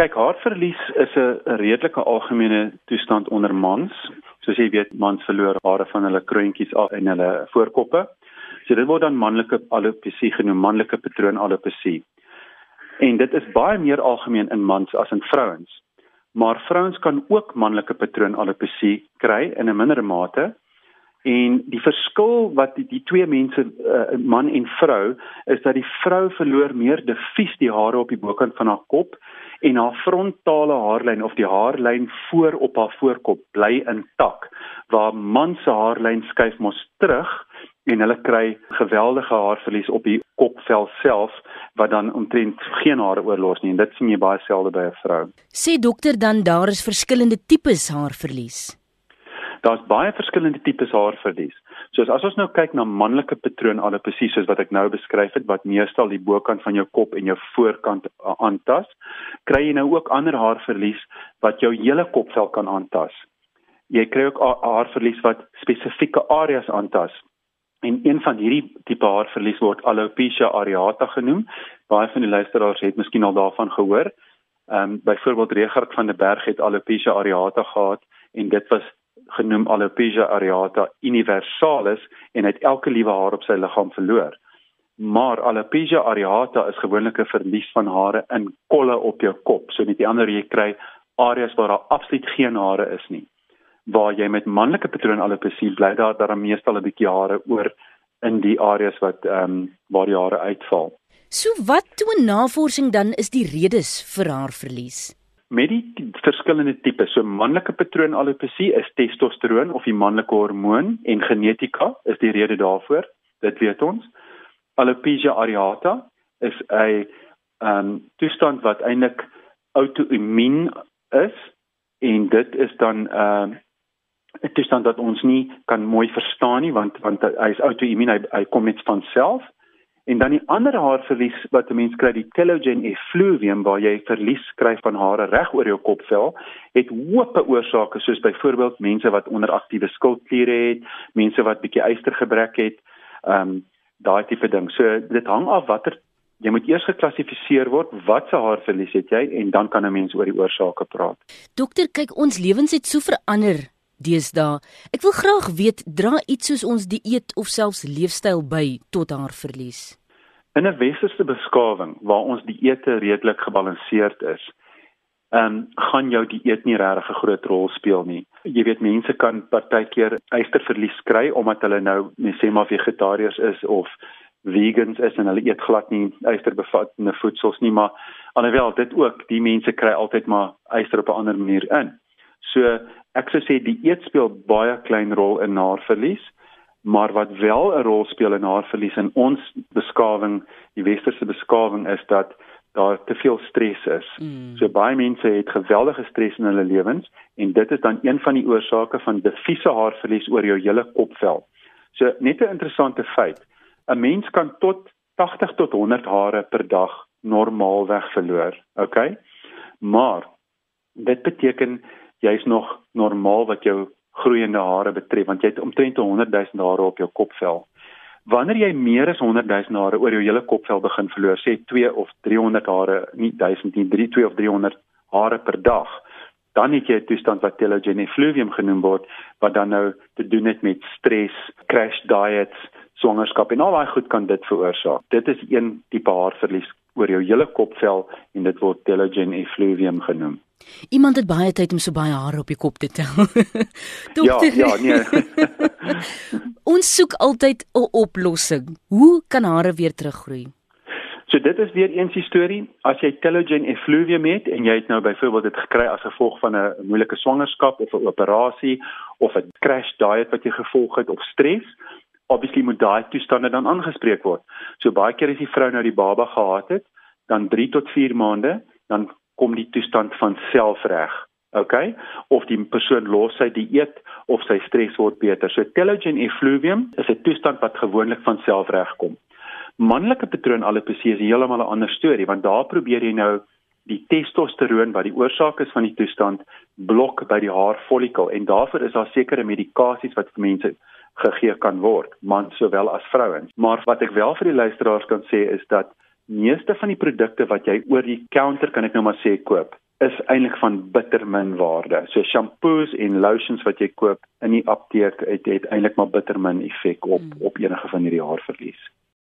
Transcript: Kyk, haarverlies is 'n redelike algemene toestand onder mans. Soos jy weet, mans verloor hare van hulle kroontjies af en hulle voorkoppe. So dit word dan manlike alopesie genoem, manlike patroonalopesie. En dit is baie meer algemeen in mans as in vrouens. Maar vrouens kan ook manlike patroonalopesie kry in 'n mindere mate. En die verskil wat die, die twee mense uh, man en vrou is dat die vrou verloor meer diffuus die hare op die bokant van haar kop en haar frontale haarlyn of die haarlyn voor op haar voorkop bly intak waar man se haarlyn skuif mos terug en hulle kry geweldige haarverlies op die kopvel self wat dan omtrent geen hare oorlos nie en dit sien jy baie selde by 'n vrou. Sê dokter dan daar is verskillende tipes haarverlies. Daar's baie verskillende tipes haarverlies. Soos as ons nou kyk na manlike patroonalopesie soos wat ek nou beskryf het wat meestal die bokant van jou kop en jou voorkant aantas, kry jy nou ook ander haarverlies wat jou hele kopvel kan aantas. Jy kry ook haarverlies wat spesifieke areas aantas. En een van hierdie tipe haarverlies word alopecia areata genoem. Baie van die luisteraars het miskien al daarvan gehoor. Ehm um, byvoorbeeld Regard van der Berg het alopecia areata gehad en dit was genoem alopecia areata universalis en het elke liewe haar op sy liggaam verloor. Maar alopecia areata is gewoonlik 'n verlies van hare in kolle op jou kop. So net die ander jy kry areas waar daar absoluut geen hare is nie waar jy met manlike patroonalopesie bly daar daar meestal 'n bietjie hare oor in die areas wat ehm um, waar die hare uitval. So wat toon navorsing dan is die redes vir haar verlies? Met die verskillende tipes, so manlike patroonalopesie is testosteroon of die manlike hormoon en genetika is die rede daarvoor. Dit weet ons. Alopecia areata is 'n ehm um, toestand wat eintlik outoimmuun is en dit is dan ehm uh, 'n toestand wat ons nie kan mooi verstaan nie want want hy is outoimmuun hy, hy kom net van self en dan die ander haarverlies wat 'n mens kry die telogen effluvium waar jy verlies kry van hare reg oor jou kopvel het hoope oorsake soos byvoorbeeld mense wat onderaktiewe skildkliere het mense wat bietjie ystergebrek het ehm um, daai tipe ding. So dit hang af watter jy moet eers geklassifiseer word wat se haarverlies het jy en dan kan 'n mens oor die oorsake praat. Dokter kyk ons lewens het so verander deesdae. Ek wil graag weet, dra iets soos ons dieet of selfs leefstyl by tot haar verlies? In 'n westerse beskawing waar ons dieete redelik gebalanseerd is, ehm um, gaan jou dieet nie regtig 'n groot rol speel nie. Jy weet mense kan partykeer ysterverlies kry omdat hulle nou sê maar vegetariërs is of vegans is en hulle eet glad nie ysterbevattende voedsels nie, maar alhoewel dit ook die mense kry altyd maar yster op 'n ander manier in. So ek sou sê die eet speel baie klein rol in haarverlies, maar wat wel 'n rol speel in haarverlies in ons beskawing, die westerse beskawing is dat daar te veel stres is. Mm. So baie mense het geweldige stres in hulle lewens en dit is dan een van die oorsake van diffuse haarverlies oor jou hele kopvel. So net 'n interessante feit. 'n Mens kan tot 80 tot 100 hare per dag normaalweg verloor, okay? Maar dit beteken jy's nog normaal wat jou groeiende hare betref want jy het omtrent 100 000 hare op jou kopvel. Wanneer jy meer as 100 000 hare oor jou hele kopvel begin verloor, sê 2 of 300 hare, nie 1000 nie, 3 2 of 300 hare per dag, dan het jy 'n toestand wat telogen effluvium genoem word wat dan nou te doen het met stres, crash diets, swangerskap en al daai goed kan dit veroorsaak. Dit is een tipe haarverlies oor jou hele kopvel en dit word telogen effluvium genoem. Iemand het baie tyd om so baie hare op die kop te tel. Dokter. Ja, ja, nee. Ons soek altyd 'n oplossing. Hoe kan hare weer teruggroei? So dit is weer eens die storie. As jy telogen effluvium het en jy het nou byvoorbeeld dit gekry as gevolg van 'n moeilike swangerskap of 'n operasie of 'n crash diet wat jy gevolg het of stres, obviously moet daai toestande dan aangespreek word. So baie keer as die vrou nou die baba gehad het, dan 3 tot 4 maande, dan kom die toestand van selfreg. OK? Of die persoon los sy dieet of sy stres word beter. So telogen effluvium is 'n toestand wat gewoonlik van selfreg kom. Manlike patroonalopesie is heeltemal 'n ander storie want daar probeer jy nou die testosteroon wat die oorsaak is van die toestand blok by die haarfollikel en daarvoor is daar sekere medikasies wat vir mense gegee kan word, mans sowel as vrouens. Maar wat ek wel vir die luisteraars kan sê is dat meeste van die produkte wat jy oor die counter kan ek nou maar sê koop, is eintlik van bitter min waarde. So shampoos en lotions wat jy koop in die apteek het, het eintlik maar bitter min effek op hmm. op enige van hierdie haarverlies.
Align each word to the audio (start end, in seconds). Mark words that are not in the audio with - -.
Kyk, 0.00 0.14
haarverlies 0.16 0.80
is 0.96 1.12
'n 1.14 1.56
redelike 1.60 2.00
algemene 2.12 2.72
toestand 2.88 3.28
onder 3.28 3.54
mans. 3.54 3.92
Soos 4.40 4.56
jy 4.56 4.70
weet, 4.72 4.94
mans 4.94 5.24
verloor 5.28 5.58
hare 5.62 5.84
van 5.92 6.04
hulle 6.08 6.22
kroontjies 6.24 6.72
af 6.74 6.92
en 6.96 7.10
hulle 7.12 7.28
voorkoppe. 7.52 8.06
So 8.64 8.74
dit 8.74 8.86
word 8.86 9.02
dan 9.04 9.16
manlike 9.16 9.58
alopesie 9.68 10.32
genoem, 10.32 10.56
manlike 10.56 10.96
patroonalopesie. 10.96 12.02
En 13.00 13.16
dit 13.16 13.34
is 13.34 13.52
baie 13.52 13.78
meer 13.78 14.00
algemeen 14.00 14.48
in 14.48 14.64
mans 14.64 14.94
as 14.94 15.10
in 15.10 15.20
vrouens. 15.20 15.82
Maar 16.32 16.64
vrouens 16.68 16.98
kan 16.98 17.24
ook 17.28 17.54
manlike 17.54 17.94
patroonalopesie 17.94 19.04
kry 19.18 19.52
in 19.56 19.68
'n 19.68 19.76
mindere 19.76 20.02
mate. 20.02 20.54
En 21.28 21.58
die 21.68 21.80
verskil 21.84 22.54
wat 22.56 22.76
die, 22.78 22.86
die 22.88 23.02
twee 23.04 23.26
mense 23.28 23.60
uh, 23.60 24.16
man 24.16 24.48
en 24.48 24.64
vrou 24.78 25.16
is 25.52 25.60
dat 25.66 25.76
die 25.76 25.84
vrou 26.00 26.30
verloor 26.38 26.72
meer 26.72 27.04
diffuus 27.04 27.52
die 27.60 27.72
hare 27.72 28.00
op 28.00 28.08
die 28.08 28.20
bokant 28.20 28.56
van 28.56 28.72
haar 28.72 28.84
kop 28.88 29.18
en 29.60 29.76
haar 29.76 29.98
frontale 30.04 30.78
haarlyn 30.86 31.22
of 31.22 31.34
die 31.36 31.46
haarlyn 31.46 32.08
voor 32.30 32.56
op 32.64 32.80
haar 32.80 32.96
voorkop 33.00 33.42
bly 33.52 33.82
intak 33.92 34.48
waar 34.88 35.12
man 35.14 35.58
se 35.64 35.70
haarlyn 35.70 36.24
skuif 36.30 36.56
mos 36.58 36.80
terug 37.04 37.28
en 37.84 38.00
hulle 38.00 38.16
kry 38.24 38.56
geweldige 38.80 39.34
haarverlies 39.34 39.92
op 39.92 40.08
die 40.08 40.20
kopvel 40.40 40.88
self 41.02 41.36
wat 41.76 41.92
dan 41.92 42.12
omtrent 42.16 42.60
geen 42.80 43.00
hare 43.02 43.24
oorlos 43.24 43.60
nie 43.62 43.74
en 43.74 43.80
dit 43.84 43.96
sien 43.98 44.08
jy 44.08 44.18
baie 44.20 44.40
selde 44.46 44.72
by 44.72 44.88
'n 44.88 45.00
vrou. 45.04 45.24
Sê 45.52 45.76
dokter 45.78 46.18
dan 46.18 46.42
daar 46.42 46.68
is 46.68 46.84
verskillende 46.90 47.36
tipes 47.36 47.88
haarverlies. 47.92 48.79
Daar's 49.60 49.82
baie 49.88 50.12
verskillende 50.16 50.60
tipes 50.64 50.92
haarverlies. 50.96 51.56
Soos 51.96 52.08
as 52.12 52.24
ons 52.24 52.36
nou 52.40 52.46
kyk 52.56 52.72
na 52.76 52.86
manlike 52.88 53.36
patroonalopesie 53.44 54.30
soos 54.32 54.46
wat 54.48 54.60
ek 54.62 54.70
nou 54.72 54.86
beskryf 54.92 55.34
het 55.36 55.48
wat 55.50 55.66
meestal 55.68 56.08
die 56.08 56.20
bokant 56.30 56.62
van 56.64 56.78
jou 56.78 56.86
kop 56.96 57.12
en 57.18 57.28
jou 57.28 57.36
voorkant 57.54 58.06
aantas, 58.38 58.88
kry 59.50 59.66
jy 59.66 59.74
nou 59.76 59.90
ook 59.92 60.08
ander 60.16 60.36
haarverlies 60.36 61.00
wat 61.44 61.60
jou 61.60 61.74
hele 61.76 62.06
kopvel 62.14 62.48
kan 62.54 62.70
aantas. 62.72 63.12
Jy 63.92 64.06
kry 64.08 64.30
ook 64.30 64.40
haarverlies 64.40 65.20
wat 65.26 65.42
spesifieke 65.60 66.22
areas 66.32 66.70
aantas. 66.70 67.12
En 67.84 68.00
een 68.04 68.20
van 68.24 68.40
hierdie 68.40 68.64
tipe 68.88 69.06
haarverlies 69.06 69.60
word 69.60 69.84
alopecia 69.88 70.48
areata 70.56 71.08
genoem. 71.16 71.44
Baie 71.88 72.08
van 72.12 72.24
die 72.24 72.30
luisteraars 72.30 72.80
het 72.84 72.96
miskien 72.96 73.24
al 73.28 73.36
daarvan 73.36 73.72
gehoor. 73.76 74.12
Ehm 74.70 74.96
um, 74.96 75.00
byvoorbeeld 75.04 75.52
Regard 75.52 75.94
van 75.94 76.06
der 76.06 76.16
Berg 76.16 76.44
het 76.44 76.60
alopecia 76.60 77.12
areata 77.12 77.62
gehad 77.62 78.02
en 78.32 78.48
dit 78.48 78.68
was 78.68 78.84
genoem 79.36 79.66
alopecia 79.68 80.26
areata 80.26 80.88
universalis 81.02 82.00
en 82.34 82.44
het 82.44 82.62
elke 82.62 82.90
liewe 82.90 83.10
haar 83.10 83.36
op 83.38 83.42
sy 83.42 83.58
liggaam 83.58 83.90
verloor. 83.92 84.36
Maar 84.96 85.40
alopecia 85.40 86.02
areata 86.12 86.68
is 86.68 86.78
gewoonlik 86.78 87.18
'n 87.18 87.32
verlies 87.34 87.70
van 87.72 87.86
hare 87.86 88.24
in 88.28 88.54
kolle 88.68 88.96
op 88.96 89.20
jou 89.20 89.34
kop. 89.42 89.70
So 89.70 89.84
net 89.84 89.98
die 89.98 90.08
ander 90.08 90.28
jy 90.28 90.42
kry 90.48 90.76
areas 91.16 91.54
waar 91.54 91.68
daar 91.68 91.86
absoluut 91.88 92.26
geen 92.36 92.56
hare 92.56 92.90
is 92.94 93.06
nie 93.08 93.26
waar 93.84 94.14
jy 94.14 94.28
met 94.28 94.46
manlike 94.46 94.88
patroonalopesie 94.88 95.72
bly 95.78 95.94
daar 95.98 96.16
daar 96.18 96.36
meestal 96.38 96.76
'n 96.78 96.82
bietjie 96.82 97.08
hare 97.08 97.40
oor 97.48 97.72
in 98.22 98.40
die 98.40 98.60
areas 98.60 98.98
wat 99.00 99.24
ehm 99.24 99.44
um, 99.44 99.78
waar 99.88 100.06
die 100.06 100.16
hare 100.16 100.38
uitval. 100.38 100.92
So 101.28 101.48
wat 101.64 101.86
toon 101.96 102.24
navorsing 102.24 102.92
dan 102.92 103.12
is 103.12 103.30
die 103.30 103.46
redes 103.46 104.02
vir 104.14 104.28
haar 104.32 104.52
verlies? 104.52 105.19
Met 105.50 105.68
die 105.68 106.10
verskillende 106.22 106.76
tipes, 106.84 107.10
so 107.10 107.26
manlike 107.26 107.72
patroonalopesie 107.74 108.68
is 108.78 108.90
testosteroon 108.94 109.72
of 109.74 109.82
die 109.82 109.94
manlike 109.94 110.34
hormoon 110.34 110.92
en 111.10 111.24
genetika 111.26 111.88
is 112.12 112.18
die 112.22 112.30
rede 112.30 112.54
daarvoor. 112.56 113.08
Dit 113.42 113.58
weet 113.58 113.82
ons. 113.82 114.04
Alopecia 114.78 115.34
areata 115.34 115.96
is 116.38 116.54
'n 116.68 116.70
ehm 116.70 117.06
um, 117.66 117.88
toestand 118.16 118.62
wat 118.62 118.80
eintlik 118.80 119.26
outoimmuun 119.72 120.70
is 121.10 121.36
en 121.98 122.28
dit 122.28 122.54
is 122.54 122.76
dan 122.76 123.08
ehm 123.08 123.50
uh, 123.50 123.56
'n 124.42 124.52
toestand 124.52 124.84
wat 124.84 124.98
ons 124.98 125.22
nie 125.22 125.52
kan 125.64 125.84
mooi 125.84 126.08
verstaan 126.08 126.62
nie 126.62 126.72
want 126.72 126.98
want 126.98 127.22
hy 127.22 127.50
is 127.50 127.60
outoimmuun 127.60 128.08
hy, 128.08 128.20
hy 128.30 128.44
kom 128.44 128.64
net 128.64 128.82
van 128.86 129.02
self 129.02 129.42
en 130.04 130.18
dan 130.18 130.30
die 130.30 130.42
ander 130.46 130.76
haarverlies 130.76 131.36
wat 131.50 131.70
'n 131.70 131.74
mens 131.74 131.96
kry 131.96 132.12
die 132.12 132.28
telogen 132.34 132.84
effluvium 132.84 133.62
waar 133.62 133.80
jy 133.80 134.00
verlies 134.06 134.52
kry 134.56 134.76
van 134.82 134.94
hare 134.94 135.26
reg 135.26 135.54
oor 135.54 135.66
jou 135.66 135.78
kopvel 135.78 136.34
het 136.72 136.88
hoope 136.88 137.46
oorsake 137.46 138.00
soos 138.00 138.20
byvoorbeeld 138.20 138.78
mense 138.78 139.10
wat 139.10 139.28
onderaktiewe 139.28 139.88
skildkliere 139.88 140.58
het 140.68 140.82
mense 141.12 141.42
wat 141.42 141.60
bietjie 141.60 141.82
ystergebrek 141.82 142.56
het 142.56 142.78
ehm 143.22 143.48
um, 143.48 143.64
daai 144.02 144.24
tipe 144.24 144.48
ding. 144.48 144.70
So 144.70 145.00
dit 145.00 145.26
hang 145.26 145.48
af 145.48 145.66
watter 145.66 145.98
jy 146.40 146.50
moet 146.50 146.68
eers 146.68 146.84
geklassifiseer 146.88 147.68
word 147.68 147.92
wat 148.06 148.30
se 148.30 148.36
haarverlies 148.36 148.92
het 148.96 149.12
jy 149.12 149.26
en 149.40 149.50
dan 149.50 149.68
kan 149.68 149.86
'n 149.86 149.92
mens 149.92 150.14
oor 150.14 150.24
die 150.24 150.38
oorsake 150.38 150.84
praat. 150.84 151.18
Dokter 151.54 151.88
kyk 151.92 152.16
ons 152.16 152.38
lewens 152.38 152.72
het 152.72 152.86
so 152.86 152.98
verander 153.00 153.68
deesdae. 154.06 154.60
Ek 154.96 155.02
wil 155.02 155.14
graag 155.16 155.46
weet, 155.60 155.84
dra 155.86 156.20
iets 156.26 156.50
soos 156.50 156.64
ons 156.64 156.86
dieet 156.86 157.34
of 157.36 157.46
selfs 157.46 157.84
leefstyl 157.84 158.42
by 158.42 158.80
tot 158.90 159.10
haar 159.10 159.34
verlies? 159.42 159.98
In 160.58 160.66
'n 160.66 160.78
westerse 160.78 161.24
beskawing 161.24 161.98
waar 162.02 162.24
ons 162.32 162.42
dieete 162.44 162.98
redelik 162.98 163.40
gebalanseerd 163.40 164.22
is, 164.22 164.42
ehm 165.30 165.44
um, 165.46 165.68
gaan 165.74 166.10
jou 166.10 166.26
dieet 166.26 166.64
nie 166.64 166.76
regtig 166.76 167.10
'n 167.10 167.20
groot 167.22 167.44
rol 167.46 167.68
speel 167.68 168.02
nie. 168.04 168.26
Jy 168.42 168.62
weet 168.64 168.80
mense 168.80 169.12
kan 169.12 169.48
partykeer 169.48 170.18
ysterverlies 170.34 171.00
kry 171.04 171.30
omdat 171.30 171.60
hulle 171.62 171.80
nou 171.80 172.10
sê 172.40 172.50
maar 172.50 172.66
vegetariërs 172.66 173.38
is 173.38 173.64
of 173.64 173.88
vegans 174.44 174.98
is 174.98 175.16
en 175.16 175.26
hulle 175.26 175.44
eet 175.44 175.60
glad 175.60 175.90
nie 175.90 176.12
ysterbevattende 176.32 177.12
voedsels 177.20 177.58
nie, 177.60 177.70
maar 177.70 177.90
alhoewel 178.32 178.74
dit 178.74 178.94
ook 178.94 179.28
die 179.28 179.40
mense 179.40 179.72
kry 179.72 179.92
altyd 179.92 180.26
maar 180.26 180.52
yster 180.80 180.98
op 180.98 181.08
'n 181.08 181.18
ander 181.20 181.38
manier 181.38 181.64
in. 181.80 181.98
So 182.52 182.78
ek 183.14 183.30
sou 183.30 183.40
sê 183.40 183.58
die 183.64 183.78
eet 183.86 184.02
speel 184.02 184.28
baie 184.46 184.76
klein 184.86 185.12
rol 185.12 185.40
in 185.44 185.56
haarverlies, 185.56 186.22
maar 186.82 187.12
wat 187.12 187.32
wel 187.38 187.72
'n 187.78 187.82
rol 187.84 188.04
speel 188.04 188.34
in 188.34 188.42
haarverlies 188.42 188.96
in 188.96 189.10
ons 189.14 189.40
beskawing, 189.74 190.42
die 190.74 190.84
westerse 190.84 191.24
beskawing 191.24 191.86
is 191.88 192.00
dat 192.08 192.34
daar 192.72 193.04
te 193.04 193.14
veel 193.14 193.38
stres 193.48 193.86
is. 193.86 194.08
Mm. 194.22 194.56
So 194.56 194.68
baie 194.68 194.96
mense 194.96 195.26
het 195.26 195.50
geweldige 195.50 196.04
stres 196.10 196.38
in 196.38 196.44
hulle 196.44 196.64
lewens 196.64 197.10
en 197.36 197.52
dit 197.52 197.70
is 197.70 197.80
dan 197.80 197.98
een 198.02 198.20
van 198.20 198.34
die 198.34 198.46
oorsake 198.46 198.98
van 198.98 199.20
diffuse 199.20 199.68
haarverlies 199.68 200.28
oor 200.28 200.46
jou 200.46 200.60
hele 200.60 200.84
kopvel. 200.92 201.46
So 201.92 202.12
net 202.18 202.40
'n 202.40 202.50
interessante 202.50 203.04
feit. 203.04 203.40
'n 203.88 204.00
Mens 204.00 204.30
kan 204.30 204.54
tot 204.58 204.90
80 205.14 205.54
tot 205.54 205.72
100 205.72 206.04
hare 206.04 206.42
per 206.42 206.68
dag 206.68 207.06
normaalweg 207.20 208.12
verloor, 208.12 208.56
okay? 208.74 209.18
Maar 209.78 210.22
dit 210.92 211.22
beteken 211.22 211.82
jy's 212.20 212.44
nog 212.44 212.78
normaal 212.92 213.46
wat 213.46 213.64
jou 213.64 213.88
groeiende 214.22 214.58
hare 214.58 214.92
betref 214.92 215.26
want 215.26 215.42
jy 215.42 215.52
het 215.52 215.62
omtrent 215.62 215.96
100 215.96 216.30
000 216.30 216.68
hare 216.68 216.82
op 216.82 216.98
jou 216.98 217.08
kopvel. 217.12 217.64
Wanneer 218.30 218.56
jy 218.60 218.72
meer 218.76 219.08
as 219.08 219.22
100 219.22 219.48
000 219.48 219.82
hare 219.82 219.98
oor 219.98 220.12
jou 220.12 220.22
hele 220.22 220.44
kopvel 220.44 220.82
begin 220.84 221.08
verloor, 221.14 221.40
sê 221.40 221.56
2 221.72 221.92
of 222.02 222.10
300 222.26 222.66
hare, 222.68 222.98
nie 223.16 223.32
1000 223.36 223.76
nie, 223.76 223.88
3 223.88 224.08
2 224.16 224.26
of 224.28 224.36
300 224.38 224.76
hare 225.16 225.38
per 225.38 225.56
dag, 225.62 225.88
dan 226.58 226.74
het 226.74 226.86
jy 226.86 227.00
'n 227.00 227.06
toestand 227.06 227.42
wat 227.42 227.58
telogen 227.58 227.98
effluvium 227.98 228.50
genoem 228.50 228.80
word 228.80 229.06
wat 229.40 229.54
dan 229.54 229.68
nou 229.68 229.94
te 230.14 230.28
doen 230.28 230.46
het 230.46 230.62
met 230.62 230.82
stres, 230.98 231.32
crash 231.66 232.00
diets, 232.02 232.58
swangerskap 232.94 233.52
en 233.52 233.60
al 233.60 233.72
daai 233.72 233.86
goed 233.86 234.08
kan 234.08 234.26
dit 234.26 234.44
veroorsaak. 234.46 235.00
Dit 235.08 235.28
is 235.28 235.40
een 235.48 235.82
tipe 235.88 236.10
haarverlies 236.10 236.68
oor 237.00 237.10
jou 237.10 237.22
hele 237.24 237.46
kopvel 237.56 238.06
en 238.34 238.46
dit 238.48 238.62
word 238.62 238.84
telogen 238.84 239.32
effluvium 239.32 240.00
genoem. 240.00 240.38
Iemand 240.90 241.16
het 241.16 241.26
baie 241.26 241.52
tyd 241.56 241.72
om 241.72 241.80
so 241.80 241.92
baie 241.96 242.12
hare 242.12 242.42
op 242.42 242.50
die 242.52 242.58
kop 242.58 242.78
te 242.78 242.88
tel. 242.88 243.26
Dokter. 244.18 244.54
Ja, 244.54 244.76
ja, 244.76 245.02
nee. 245.10 245.24
Ons 246.72 246.94
soek 246.96 247.16
altyd 247.18 247.66
'n 247.74 247.88
oplossing. 248.04 248.76
Hoe 248.88 249.22
kan 249.28 249.44
hare 249.44 249.72
weer 249.72 249.94
teruggroei? 249.94 250.46
So 251.30 251.38
dit 251.38 251.58
is 251.58 251.72
weer 251.72 251.90
eens 251.90 252.12
die 252.12 252.26
storie. 252.26 252.62
As 252.82 252.98
jy 253.00 253.12
telogen 253.22 253.64
effluvium 253.64 254.24
het 254.26 254.48
en 254.50 254.64
jy 254.66 254.74
het 254.80 254.88
nou 254.90 255.00
byvoorbeeld 255.00 255.46
dit 255.46 255.60
gekry 255.62 255.86
as 255.86 256.02
gevolg 256.02 256.38
van 256.42 256.56
'n 256.56 256.74
moeilike 256.82 257.16
swangerskap 257.16 257.80
of 257.80 257.92
'n 257.92 258.06
operasie 258.06 258.82
of 259.18 259.34
'n 259.36 259.52
crash 259.58 259.92
diet 259.98 260.30
wat 260.30 260.42
jy 260.42 260.50
gevolg 260.50 260.96
het 260.96 261.08
of 261.08 261.22
stres, 261.22 261.66
obviously 262.30 262.62
moet 262.62 262.78
daai 262.78 263.04
toestande 263.10 263.50
dan 263.50 263.66
aangespreek 263.66 264.22
word. 264.24 264.42
So 264.82 264.94
baie 264.94 265.16
keer 265.18 265.32
as 265.34 265.40
die 265.42 265.50
vrou 265.50 265.70
nou 265.74 265.82
die 265.86 265.96
baba 265.96 266.28
gehad 266.34 266.70
het, 266.76 266.86
dan 267.30 267.48
3 267.50 267.68
tot 267.74 267.90
4 267.94 268.14
maande, 268.14 268.60
dan 268.88 269.08
kom 269.40 269.56
die 269.58 269.68
toestand 269.74 270.14
van 270.22 270.36
selfreg. 270.52 271.12
OK? 271.58 271.74
Of 272.28 272.46
die 272.46 272.58
persoon 272.74 273.08
los 273.10 273.34
sy 273.38 273.48
dieet 273.54 273.98
of 274.30 274.42
sy 274.46 274.60
stres 274.68 274.94
word 275.02 275.18
beter. 275.22 275.50
So 275.50 275.66
telogen 275.74 276.20
effluvium 276.22 276.90
is 277.02 277.08
'n 277.08 277.22
toestand 277.26 277.60
wat 277.60 277.82
gewoonlik 277.82 278.22
van 278.22 278.38
selfreg 278.46 278.96
kom. 279.02 279.16
Manlike 279.76 280.26
patroonalopesie 280.26 281.14
is 281.14 281.18
heeltemal 281.18 281.62
'n 281.62 281.72
ander 281.74 281.90
storie 281.90 282.26
want 282.26 282.42
daar 282.42 282.64
probeer 282.64 283.02
jy 283.02 283.12
nou 283.12 283.40
die 283.88 284.04
testosteroon 284.08 284.92
wat 284.92 285.04
die 285.08 285.16
oorsaak 285.16 285.60
is 285.60 285.72
van 285.72 285.82
die 285.82 285.94
toestand 285.94 286.42
blok 286.76 287.26
by 287.28 287.40
die 287.40 287.50
haarfollikel 287.50 288.30
en 288.30 288.44
daarvoor 288.44 288.82
is 288.82 288.92
daar 288.92 289.10
sekere 289.14 289.44
medikasies 289.44 290.14
wat 290.14 290.28
vir 290.34 290.42
mense 290.46 290.74
gegee 291.24 291.54
kan 291.64 291.80
word, 291.84 292.14
mans 292.20 292.56
sowel 292.58 292.90
as 292.92 293.06
vrouens. 293.12 293.52
Maar 293.56 293.82
wat 293.86 294.02
ek 294.02 294.14
wel 294.16 294.34
vir 294.38 294.50
die 294.50 294.58
luisteraars 294.62 295.06
kan 295.10 295.24
sê 295.32 295.46
is 295.54 295.64
dat 295.72 295.92
meeste 296.30 296.74
van 296.78 296.92
die 296.92 296.98
produkte 296.98 297.46
wat 297.50 297.66
jy 297.66 297.80
oor 297.90 298.06
die 298.06 298.22
counter 298.34 298.70
kan 298.70 298.86
ek 298.86 298.94
nou 298.94 299.04
maar 299.08 299.18
sê 299.24 299.36
koop, 299.50 299.74
is 300.00 300.16
eintlik 300.32 300.56
van 300.62 300.78
bitter 300.94 301.26
min 301.26 301.56
waarde. 301.60 302.04
So 302.12 302.24
shampoos 302.24 302.94
en 302.96 303.20
lotions 303.20 303.64
wat 303.66 303.82
jy 303.82 303.90
koop 304.00 304.22
in 304.44 304.54
die 304.56 304.64
apteek 304.70 305.20
het, 305.28 305.48
het 305.50 305.66
eintlik 305.68 305.98
maar 306.00 306.08
bitter 306.14 306.40
min 306.40 306.62
effek 306.64 307.04
op 307.04 307.20
hmm. 307.20 307.44
op 307.50 307.60
enige 307.60 307.92
van 307.92 308.06
hierdie 308.06 308.24
haarverlies. 308.24 308.80